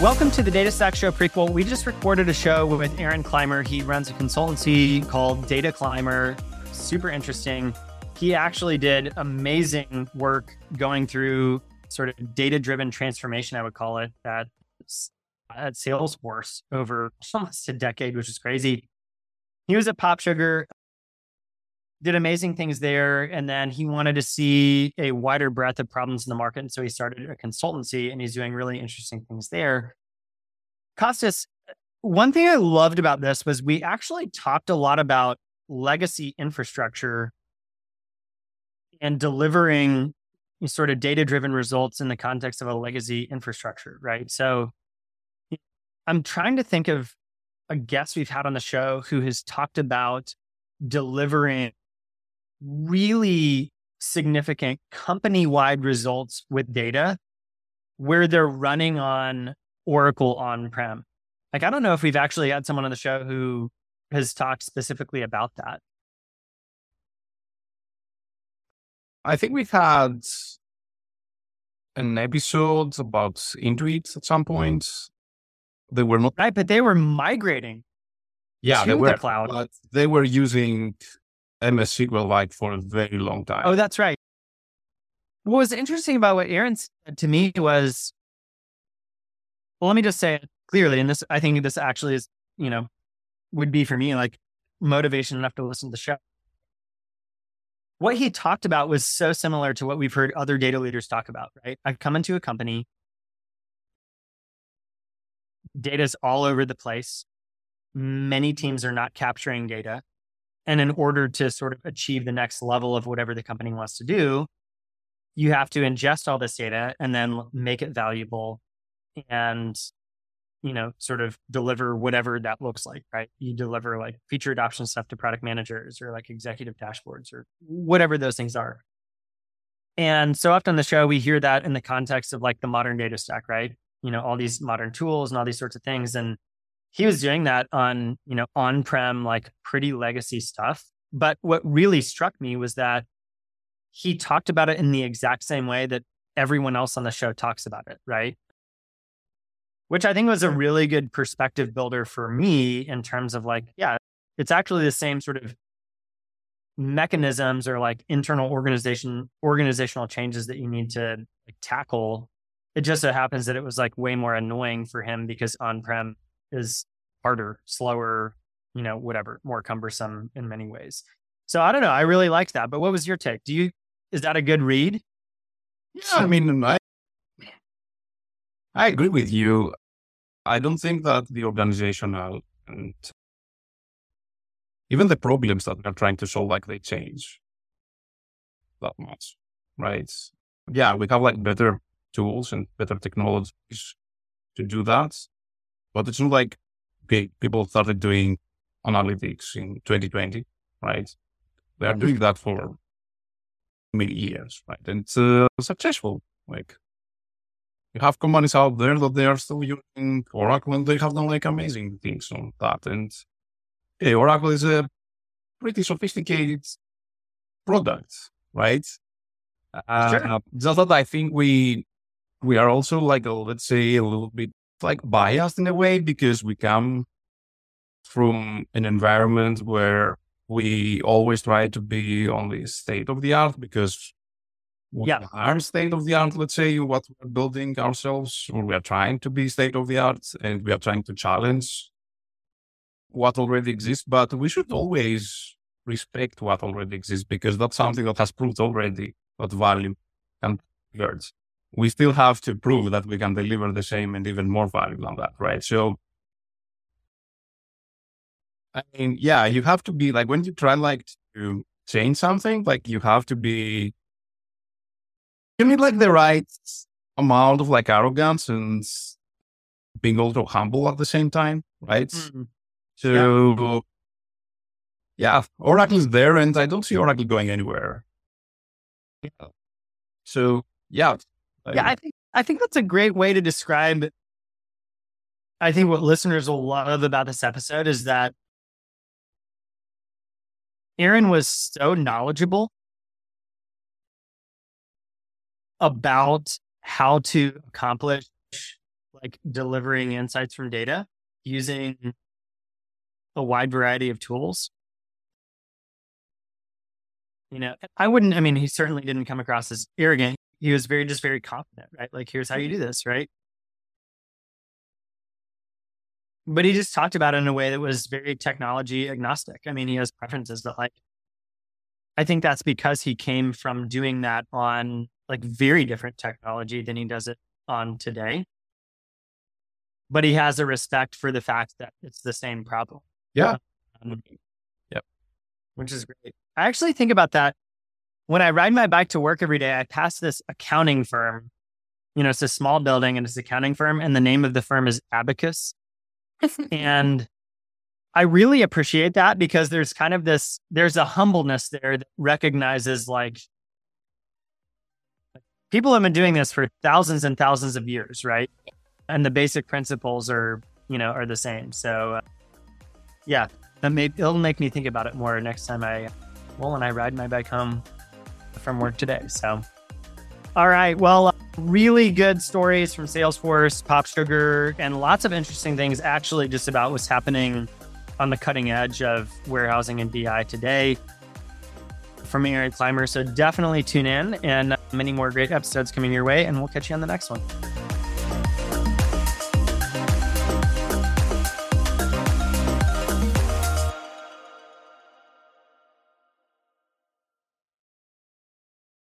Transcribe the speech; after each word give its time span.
Welcome 0.00 0.30
to 0.30 0.42
the 0.42 0.50
Data 0.50 0.70
Stack 0.70 0.94
Show 0.94 1.12
prequel. 1.12 1.50
We 1.50 1.62
just 1.62 1.84
recorded 1.84 2.28
a 2.30 2.32
show 2.32 2.64
with 2.64 2.98
Aron 2.98 3.22
Clymer. 3.22 3.62
He 3.62 3.82
runs 3.82 4.08
a 4.08 4.14
consultancy 4.14 5.06
called 5.06 5.46
Data 5.46 5.72
Clymer. 5.72 6.36
Super 6.72 7.10
interesting. 7.10 7.74
He 8.16 8.34
actually 8.34 8.78
did 8.78 9.12
amazing 9.18 10.08
work 10.14 10.56
going 10.76 11.06
through 11.06 11.60
sort 11.90 12.08
of 12.08 12.34
data 12.34 12.58
driven 12.58 12.90
transformation, 12.90 13.58
I 13.58 13.62
would 13.62 13.74
call 13.74 13.98
it, 13.98 14.10
at, 14.24 14.46
at 15.54 15.74
Salesforce 15.74 16.62
over 16.72 17.12
almost 17.34 17.68
a 17.68 17.74
decade, 17.74 18.16
which 18.16 18.30
is 18.30 18.38
crazy. 18.38 18.88
He 19.68 19.76
was 19.76 19.86
at 19.86 19.98
Pop 19.98 20.20
Sugar, 20.20 20.66
did 22.02 22.14
amazing 22.14 22.56
things 22.56 22.80
there. 22.80 23.24
And 23.24 23.48
then 23.48 23.70
he 23.70 23.84
wanted 23.84 24.14
to 24.14 24.22
see 24.22 24.94
a 24.96 25.12
wider 25.12 25.50
breadth 25.50 25.80
of 25.80 25.90
problems 25.90 26.26
in 26.26 26.30
the 26.30 26.36
market. 26.36 26.60
And 26.60 26.72
so 26.72 26.82
he 26.82 26.88
started 26.88 27.28
a 27.28 27.36
consultancy 27.36 28.10
and 28.10 28.20
he's 28.20 28.34
doing 28.34 28.54
really 28.54 28.78
interesting 28.78 29.20
things 29.28 29.48
there. 29.48 29.94
Kostas, 30.98 31.46
one 32.02 32.32
thing 32.32 32.48
I 32.48 32.56
loved 32.56 32.98
about 32.98 33.20
this 33.20 33.44
was 33.44 33.62
we 33.62 33.82
actually 33.82 34.28
talked 34.28 34.70
a 34.70 34.74
lot 34.74 34.98
about 34.98 35.38
legacy 35.68 36.34
infrastructure 36.38 37.32
and 39.00 39.18
delivering 39.18 40.14
sort 40.66 40.90
of 40.90 41.00
data 41.00 41.24
driven 41.24 41.52
results 41.52 42.00
in 42.00 42.08
the 42.08 42.16
context 42.16 42.60
of 42.60 42.68
a 42.68 42.74
legacy 42.74 43.22
infrastructure, 43.24 43.98
right? 44.02 44.30
So 44.30 44.72
I'm 46.06 46.22
trying 46.22 46.56
to 46.56 46.62
think 46.62 46.88
of 46.88 47.14
a 47.68 47.76
guest 47.76 48.16
we've 48.16 48.28
had 48.28 48.46
on 48.46 48.52
the 48.52 48.60
show 48.60 49.02
who 49.08 49.20
has 49.20 49.42
talked 49.42 49.78
about 49.78 50.34
delivering 50.86 51.72
really 52.60 53.70
significant 54.00 54.80
company 54.90 55.46
wide 55.46 55.84
results 55.84 56.44
with 56.50 56.72
data 56.72 57.18
where 57.96 58.26
they're 58.26 58.48
running 58.48 58.98
on 58.98 59.54
Oracle 59.86 60.34
on 60.36 60.70
prem. 60.70 61.04
Like, 61.52 61.62
I 61.62 61.70
don't 61.70 61.82
know 61.82 61.94
if 61.94 62.02
we've 62.02 62.16
actually 62.16 62.50
had 62.50 62.64
someone 62.64 62.84
on 62.84 62.90
the 62.90 62.96
show 62.96 63.24
who 63.24 63.70
has 64.10 64.32
talked 64.32 64.62
specifically 64.62 65.22
about 65.22 65.52
that. 65.56 65.80
I 69.24 69.36
think 69.36 69.52
we've 69.52 69.70
had 69.70 70.22
an 71.96 72.16
episode 72.16 72.98
about 72.98 73.34
Intuit 73.34 74.16
at 74.16 74.24
some 74.24 74.44
point. 74.44 74.88
They 75.92 76.02
were 76.02 76.18
not 76.18 76.34
right, 76.38 76.54
but 76.54 76.68
they 76.68 76.80
were 76.80 76.94
migrating. 76.94 77.84
Yeah, 78.62 78.84
they 78.84 78.94
were 78.94 79.08
the 79.08 79.18
cloud. 79.18 79.50
But 79.50 79.70
they 79.92 80.06
were 80.06 80.24
using 80.24 80.94
MS 81.62 81.90
SQLite 81.90 82.54
for 82.54 82.72
a 82.72 82.80
very 82.80 83.18
long 83.18 83.44
time. 83.44 83.62
Oh, 83.64 83.74
that's 83.74 83.98
right. 83.98 84.16
What 85.44 85.58
was 85.58 85.72
interesting 85.72 86.16
about 86.16 86.36
what 86.36 86.48
Aron 86.48 86.76
said 86.76 87.18
to 87.18 87.28
me 87.28 87.52
was, 87.56 88.12
well, 89.80 89.88
let 89.88 89.96
me 89.96 90.02
just 90.02 90.18
say 90.18 90.34
it 90.34 90.48
clearly, 90.68 91.00
and 91.00 91.08
this 91.08 91.24
I 91.28 91.40
think 91.40 91.62
this 91.62 91.76
actually 91.76 92.14
is, 92.14 92.28
you 92.56 92.70
know, 92.70 92.88
would 93.52 93.72
be 93.72 93.84
for 93.84 93.96
me 93.96 94.14
like 94.14 94.38
motivation 94.80 95.38
enough 95.38 95.54
to 95.54 95.64
listen 95.64 95.88
to 95.88 95.90
the 95.90 95.96
show. 95.96 96.16
What 97.98 98.16
he 98.16 98.30
talked 98.30 98.64
about 98.64 98.88
was 98.88 99.04
so 99.04 99.32
similar 99.32 99.74
to 99.74 99.84
what 99.84 99.98
we've 99.98 100.14
heard 100.14 100.32
other 100.32 100.56
data 100.56 100.78
leaders 100.78 101.06
talk 101.06 101.28
about, 101.28 101.50
right? 101.64 101.78
I've 101.84 101.98
come 101.98 102.16
into 102.16 102.34
a 102.34 102.40
company, 102.40 102.86
data's 105.78 106.16
all 106.22 106.44
over 106.44 106.64
the 106.64 106.74
place. 106.74 107.24
Many 107.94 108.54
teams 108.54 108.84
are 108.84 108.92
not 108.92 109.12
capturing 109.12 109.66
data. 109.66 110.02
And 110.66 110.80
in 110.80 110.90
order 110.92 111.28
to 111.28 111.50
sort 111.50 111.72
of 111.72 111.80
achieve 111.84 112.24
the 112.24 112.32
next 112.32 112.62
level 112.62 112.96
of 112.96 113.06
whatever 113.06 113.34
the 113.34 113.42
company 113.42 113.72
wants 113.72 113.96
to 113.98 114.04
do, 114.04 114.46
you 115.34 115.52
have 115.52 115.70
to 115.70 115.80
ingest 115.80 116.28
all 116.28 116.38
this 116.38 116.56
data 116.56 116.94
and 117.00 117.14
then 117.14 117.40
make 117.52 117.82
it 117.82 117.90
valuable 117.90 118.60
and 119.28 119.76
you 120.62 120.72
know 120.72 120.92
sort 120.98 121.20
of 121.20 121.38
deliver 121.50 121.96
whatever 121.96 122.38
that 122.38 122.60
looks 122.60 122.84
like 122.84 123.04
right? 123.12 123.30
You 123.38 123.54
deliver 123.54 123.98
like 123.98 124.16
feature 124.28 124.52
adoption 124.52 124.86
stuff 124.86 125.08
to 125.08 125.16
product 125.16 125.42
managers 125.42 126.02
or 126.02 126.12
like 126.12 126.30
executive 126.30 126.76
dashboards 126.76 127.32
or 127.32 127.46
whatever 127.60 128.18
those 128.18 128.36
things 128.36 128.56
are. 128.56 128.80
And 129.96 130.36
so 130.36 130.52
often 130.52 130.72
on 130.72 130.76
the 130.76 130.82
show 130.82 131.06
we 131.06 131.18
hear 131.18 131.40
that 131.40 131.64
in 131.64 131.72
the 131.72 131.80
context 131.80 132.32
of 132.32 132.42
like 132.42 132.60
the 132.60 132.66
modern 132.66 132.96
data 132.96 133.16
stack 133.16 133.48
right? 133.48 133.72
You 134.02 134.10
know 134.10 134.20
all 134.20 134.36
these 134.36 134.60
modern 134.60 134.92
tools 134.92 135.30
and 135.30 135.38
all 135.38 135.44
these 135.44 135.58
sorts 135.58 135.76
of 135.76 135.82
things 135.82 136.14
and 136.14 136.36
he 136.90 137.06
was 137.06 137.20
doing 137.20 137.44
that 137.44 137.66
on, 137.72 138.18
you 138.26 138.34
know, 138.34 138.46
on-prem, 138.56 139.24
like 139.24 139.50
pretty 139.64 139.92
legacy 139.92 140.40
stuff. 140.40 140.84
But 141.12 141.38
what 141.40 141.60
really 141.64 142.00
struck 142.00 142.34
me 142.40 142.56
was 142.56 142.74
that 142.74 143.04
he 143.90 144.16
talked 144.16 144.48
about 144.48 144.68
it 144.68 144.78
in 144.78 144.92
the 144.92 145.02
exact 145.02 145.44
same 145.44 145.66
way 145.66 145.86
that 145.86 146.02
everyone 146.36 146.76
else 146.76 146.96
on 146.96 147.04
the 147.04 147.10
show 147.10 147.32
talks 147.32 147.66
about 147.66 147.84
it, 147.88 147.98
right? 148.06 148.36
Which 149.88 150.04
I 150.04 150.14
think 150.14 150.28
was 150.28 150.44
a 150.44 150.50
really 150.50 150.86
good 150.86 151.12
perspective 151.12 151.74
builder 151.74 152.04
for 152.04 152.28
me 152.28 152.80
in 152.80 153.02
terms 153.02 153.34
of 153.34 153.44
like, 153.44 153.64
yeah, 153.76 153.96
it's 154.38 154.52
actually 154.52 154.84
the 154.84 154.92
same 154.92 155.20
sort 155.20 155.36
of 155.36 155.54
mechanisms 156.78 157.66
or 157.66 157.78
like 157.78 158.04
internal 158.08 158.50
organization 158.50 159.28
organizational 159.42 160.06
changes 160.06 160.46
that 160.46 160.58
you 160.58 160.68
need 160.68 160.90
to 160.90 161.16
like, 161.46 161.56
tackle. 161.60 162.28
It 162.76 162.82
just 162.82 163.02
so 163.02 163.12
happens 163.12 163.46
that 163.46 163.56
it 163.56 163.64
was 163.64 163.76
like 163.76 163.98
way 163.98 164.14
more 164.14 164.34
annoying 164.34 164.86
for 164.86 165.02
him 165.02 165.26
because 165.26 165.56
on-prem 165.58 166.14
is 166.52 166.84
harder, 167.22 167.60
slower, 167.64 168.36
you 168.74 168.82
know, 168.82 168.96
whatever, 168.96 169.40
more 169.44 169.62
cumbersome 169.62 170.30
in 170.34 170.48
many 170.48 170.66
ways. 170.68 171.02
So 171.46 171.60
I 171.60 171.72
don't 171.72 171.82
know. 171.82 171.88
I 171.90 172.02
really 172.02 172.28
liked 172.28 172.52
that. 172.54 172.70
But 172.70 172.80
what 172.80 172.92
was 172.92 173.06
your 173.06 173.16
take? 173.16 173.44
Do 173.44 173.54
you 173.54 173.70
is 174.12 174.22
that 174.22 174.36
a 174.36 174.42
good 174.42 174.62
read? 174.62 175.00
Yeah, 175.94 176.02
I 176.12 176.26
mean, 176.26 176.64
I 176.64 176.78
I 178.74 178.86
agree 178.86 179.08
with 179.08 179.32
you. 179.32 179.74
I 180.46 180.58
don't 180.58 180.78
think 180.78 181.04
that 181.04 181.28
the 181.28 181.44
organizational 181.44 182.40
and 182.66 182.94
even 184.88 185.08
the 185.08 185.16
problems 185.16 185.64
that 185.64 185.82
they're 185.82 185.92
trying 185.92 186.16
to 186.18 186.26
solve, 186.26 186.48
like 186.48 186.66
they 186.66 186.78
change 186.78 187.40
that 188.80 188.92
much, 188.98 189.36
right? 189.78 190.10
Yeah, 190.72 190.94
we 190.94 191.06
have 191.10 191.22
like 191.22 191.42
better 191.42 191.80
tools 192.12 192.52
and 192.52 192.66
better 192.76 192.96
technologies 192.96 193.96
to 194.56 194.64
do 194.64 194.82
that. 194.84 195.16
But 195.94 196.08
it's 196.08 196.20
not 196.20 196.30
like 196.30 196.58
okay, 197.04 197.30
people 197.40 197.64
started 197.66 198.00
doing 198.00 198.38
analytics 198.86 199.56
in 199.56 199.80
2020, 199.84 200.46
right? 200.82 201.14
They 201.78 201.86
are 201.86 201.94
doing 201.94 202.18
that 202.20 202.38
for 202.38 202.76
many 203.92 204.14
years, 204.14 204.62
right? 204.68 204.78
And 204.86 205.00
it's 205.00 205.16
uh, 205.16 205.48
successful. 205.60 206.22
Like 206.46 206.76
you 207.94 208.00
have 208.00 208.18
companies 208.18 208.54
out 208.54 208.78
there 208.78 208.98
that 208.98 209.14
they 209.14 209.26
are 209.26 209.36
still 209.36 209.64
using 209.64 210.24
Oracle 210.32 210.74
and 210.74 210.86
they 210.86 210.98
have 210.98 211.14
done 211.14 211.26
like 211.26 211.44
amazing 211.44 211.98
things 212.02 212.30
on 212.32 212.52
that. 212.60 212.86
And 212.86 213.12
Oracle 214.14 214.50
is 214.50 214.64
a 214.64 214.88
pretty 215.60 215.82
sophisticated 215.82 216.64
product, 217.66 218.30
right? 218.52 218.86
Uh, 219.74 220.18
sure. 220.18 220.40
Just 220.56 220.76
that 220.76 220.92
I 220.92 221.04
think 221.04 221.32
we 221.32 221.86
we 222.42 222.56
are 222.56 222.68
also 222.68 223.00
like 223.00 223.26
a, 223.26 223.32
let's 223.32 223.64
say 223.64 223.96
a 223.96 224.04
little 224.04 224.30
bit 224.30 224.50
like 224.82 225.00
biased 225.04 225.58
in 225.58 225.66
a 225.66 225.74
way 225.74 225.98
because 225.98 226.42
we 226.44 226.54
come 226.54 227.06
from 228.02 228.66
an 228.74 228.84
environment 228.84 229.62
where 229.62 230.16
we 230.48 231.00
always 231.02 231.42
try 231.42 231.68
to 231.68 231.80
be 231.80 232.28
on 232.28 232.48
the 232.48 232.66
state 232.66 233.08
of 233.08 233.20
the 233.20 233.32
art 233.32 233.58
because 233.58 234.12
we 234.92 235.08
yeah. 235.08 235.26
are 235.32 235.60
state 235.60 235.92
of 235.92 236.04
the 236.04 236.14
art, 236.14 236.36
let's 236.36 236.54
say 236.54 236.78
what 236.80 237.04
we're 237.20 237.28
building 237.28 237.78
ourselves, 237.78 238.50
or 238.52 238.64
we 238.64 238.74
are 238.74 238.80
trying 238.80 239.20
to 239.20 239.30
be 239.30 239.48
state 239.48 239.76
of 239.76 239.86
the 239.86 239.98
art 239.98 240.26
and 240.40 240.64
we 240.64 240.72
are 240.72 240.78
trying 240.78 241.04
to 241.04 241.14
challenge 241.14 241.90
what 243.08 243.38
already 243.38 243.70
exists, 243.70 244.04
but 244.04 244.34
we 244.34 244.48
should 244.48 244.72
always 244.72 245.56
respect 245.86 246.42
what 246.42 246.62
already 246.62 246.96
exists 246.96 247.24
because 247.24 247.56
that's 247.56 247.76
something 247.76 248.04
that 248.04 248.18
has 248.18 248.32
proved 248.32 248.60
already 248.60 249.14
what 249.36 249.52
value 249.52 249.94
and 250.42 250.60
convert 250.92 251.32
we 251.72 251.88
still 251.88 252.12
have 252.12 252.40
to 252.42 252.54
prove 252.54 252.90
that 252.90 253.06
we 253.06 253.18
can 253.18 253.34
deliver 253.34 253.70
the 253.72 253.82
same 253.82 254.14
and 254.14 254.26
even 254.26 254.50
more 254.50 254.66
value 254.66 254.96
than 254.96 255.16
that, 255.16 255.32
right? 255.38 255.62
So, 255.62 255.98
I 258.74 258.82
mean, 258.96 259.16
yeah, 259.20 259.46
you 259.46 259.62
have 259.62 259.82
to 259.84 259.92
be 259.92 260.12
like 260.12 260.28
when 260.28 260.44
you 260.44 260.52
try 260.52 260.74
like 260.74 261.06
to 261.34 261.64
change 261.86 262.16
something, 262.16 262.64
like 262.64 262.88
you 262.88 263.00
have 263.00 263.26
to 263.26 263.36
be, 263.36 263.94
you 265.58 265.64
need 265.64 265.80
like 265.80 265.98
the 265.98 266.10
right 266.10 266.46
amount 267.16 267.60
of 267.60 267.68
like 267.68 267.88
arrogance 267.88 268.48
and 268.48 268.84
being 270.00 270.18
also 270.18 270.44
humble 270.44 270.88
at 270.88 270.96
the 270.96 271.06
same 271.06 271.30
time, 271.30 271.62
right? 271.80 272.08
Mm-hmm. 272.08 272.42
So, 272.96 273.82
yeah. 275.16 275.38
yeah, 275.38 275.42
Oracle 275.58 275.98
is 275.98 276.08
there, 276.08 276.36
and 276.36 276.56
I 276.56 276.66
don't 276.66 276.84
see 276.84 276.96
Oracle 276.96 277.24
going 277.24 277.50
anywhere. 277.50 278.04
Yeah. 279.22 279.48
So, 280.24 280.64
yeah, 280.90 281.16
yeah, 281.74 281.86
I 281.86 281.94
think 281.94 282.14
I 282.32 282.42
think 282.42 282.60
that's 282.60 282.76
a 282.76 282.82
great 282.82 283.14
way 283.14 283.32
to 283.32 283.40
describe. 283.40 284.08
I 285.60 285.72
think 285.72 285.88
what 285.88 286.02
listeners 286.02 286.48
will 286.48 286.64
love 286.64 287.02
about 287.02 287.26
this 287.26 287.42
episode 287.44 287.86
is 287.86 288.04
that 288.04 288.34
Aron 290.98 291.28
was 291.28 291.48
so 291.48 291.94
knowledgeable 291.94 292.70
about 295.80 296.58
how 296.82 297.20
to 297.20 297.60
accomplish 297.68 298.24
like 299.22 299.38
delivering 299.50 300.12
insights 300.12 300.54
from 300.54 300.70
data 300.70 301.06
using 301.44 302.14
a 303.36 303.42
wide 303.42 303.70
variety 303.70 304.10
of 304.10 304.18
tools. 304.18 304.70
You 307.50 307.58
know, 307.58 307.74
I 307.96 308.08
wouldn't, 308.08 308.34
I 308.34 308.40
mean, 308.40 308.56
he 308.56 308.66
certainly 308.66 309.02
didn't 309.02 309.24
come 309.24 309.40
across 309.40 309.72
as 309.72 309.86
arrogant. 309.98 310.36
He 310.60 310.72
was 310.72 310.86
very, 310.86 311.04
just 311.04 311.22
very 311.22 311.40
confident, 311.40 311.88
right? 311.98 312.10
Like, 312.12 312.30
here's 312.30 312.48
how 312.48 312.56
you 312.56 312.68
do 312.68 312.78
this, 312.78 313.06
right? 313.06 313.28
But 316.46 316.64
he 316.64 316.72
just 316.72 316.94
talked 316.94 317.14
about 317.14 317.34
it 317.34 317.38
in 317.38 317.48
a 317.48 317.52
way 317.52 317.70
that 317.70 317.80
was 317.80 318.06
very 318.06 318.36
technology 318.36 319.08
agnostic. 319.08 319.62
I 319.66 319.72
mean, 319.72 319.88
he 319.88 319.96
has 319.96 320.10
preferences 320.10 320.62
that, 320.62 320.78
like, 320.78 320.92
I 322.16 322.24
think 322.24 322.42
that's 322.42 322.62
because 322.62 323.02
he 323.02 323.14
came 323.14 323.52
from 323.52 323.88
doing 323.88 324.20
that 324.22 324.44
on 324.52 325.08
like 325.28 325.42
very 325.42 325.86
different 325.86 326.18
technology 326.18 326.82
than 326.82 326.96
he 326.96 327.06
does 327.06 327.28
it 327.28 327.38
on 327.66 327.96
today. 327.96 328.44
But 330.10 330.24
he 330.24 330.34
has 330.34 330.58
a 330.58 330.66
respect 330.66 331.14
for 331.14 331.32
the 331.32 331.40
fact 331.40 331.76
that 331.78 331.94
it's 332.02 332.20
the 332.20 332.32
same 332.32 332.64
problem. 332.64 333.00
Yeah. 333.32 333.56
Um, 334.02 334.22
yep. 334.90 335.04
Which 335.76 335.92
is 335.92 336.04
great. 336.04 336.34
I 336.56 336.66
actually 336.66 336.92
think 336.92 337.12
about 337.12 337.30
that 337.30 337.54
when 338.30 338.42
I 338.42 338.50
ride 338.50 338.72
my 338.72 338.86
bike 338.86 339.08
to 339.08 339.18
work 339.18 339.42
every 339.42 339.58
day. 339.58 339.76
I 339.76 339.82
pass 339.82 340.20
this 340.20 340.40
accounting 340.48 341.02
firm. 341.02 341.50
You 342.14 342.22
know, 342.22 342.30
it's 342.30 342.42
a 342.42 342.46
small 342.46 342.78
building 342.78 343.16
and 343.16 343.26
it's 343.26 343.34
an 343.34 343.40
accounting 343.40 343.74
firm, 343.74 344.00
and 344.00 344.14
the 344.14 344.20
name 344.20 344.44
of 344.44 344.54
the 344.54 344.62
firm 344.62 344.86
is 344.86 345.00
Abacus. 345.10 345.74
and 346.70 347.26
I 348.14 348.22
really 348.22 348.62
appreciate 348.62 349.14
that 349.14 349.36
because 349.36 349.70
there's 349.70 349.92
kind 349.92 350.14
of 350.14 350.24
this, 350.24 350.60
there's 350.70 350.96
a 350.96 351.04
humbleness 351.04 351.70
there 351.70 351.98
that 351.98 352.06
recognizes 352.18 353.08
like 353.08 353.40
people 355.72 355.92
have 355.92 356.02
been 356.04 356.12
doing 356.12 356.34
this 356.34 356.52
for 356.52 356.68
thousands 356.84 357.24
and 357.24 357.36
thousands 357.36 357.74
of 357.74 357.88
years, 357.88 358.24
right? 358.24 358.48
And 359.08 359.26
the 359.26 359.30
basic 359.32 359.66
principles 359.66 360.30
are, 360.30 360.62
you 360.86 360.98
know, 360.98 361.10
are 361.10 361.26
the 361.26 361.34
same. 361.34 361.72
So, 361.72 362.14
uh, 362.14 362.20
yeah, 363.26 363.48
that 363.80 363.90
may, 363.90 364.04
it'll 364.04 364.34
make 364.34 364.60
me 364.60 364.70
think 364.70 364.86
about 364.86 365.08
it 365.08 365.16
more 365.16 365.40
next 365.40 365.66
time 365.66 365.82
I, 365.82 366.10
well, 366.58 366.70
when 366.70 366.84
I 366.84 366.90
ride 366.90 367.14
my 367.14 367.26
bike 367.26 367.48
home 367.48 367.82
from 368.52 368.80
work 368.80 368.96
today. 368.96 369.22
So, 369.28 369.62
all 370.56 370.68
right. 370.68 370.96
Well, 370.96 371.28
uh, 371.28 371.32
really 371.58 372.10
good 372.10 372.42
stories 372.42 372.94
from 372.94 373.06
Salesforce, 373.06 373.84
Pop 373.84 374.06
Sugar, 374.06 374.74
and 374.78 375.00
lots 375.00 375.24
of 375.24 375.32
interesting 375.32 375.76
things 375.76 376.00
actually 376.00 376.48
just 376.48 376.68
about 376.68 376.90
what's 376.90 377.06
happening 377.06 377.68
on 378.18 378.30
the 378.30 378.36
cutting 378.36 378.70
edge 378.70 379.02
of 379.02 379.32
warehousing 379.48 380.00
and 380.00 380.12
BI 380.12 380.44
today 380.44 380.96
from 382.24 382.46
Aron 382.46 382.70
Clymer. 382.70 383.06
So 383.06 383.22
definitely 383.22 383.82
tune 383.82 384.06
in 384.06 384.34
and 384.44 384.76
many 384.92 385.12
more 385.12 385.30
great 385.30 385.50
episodes 385.50 385.90
coming 385.90 386.12
your 386.12 386.24
way, 386.24 386.46
and 386.46 386.58
we'll 386.58 386.68
catch 386.68 386.90
you 386.90 386.94
on 386.94 387.00
the 387.00 387.06
next 387.06 387.30
one. 387.30 387.40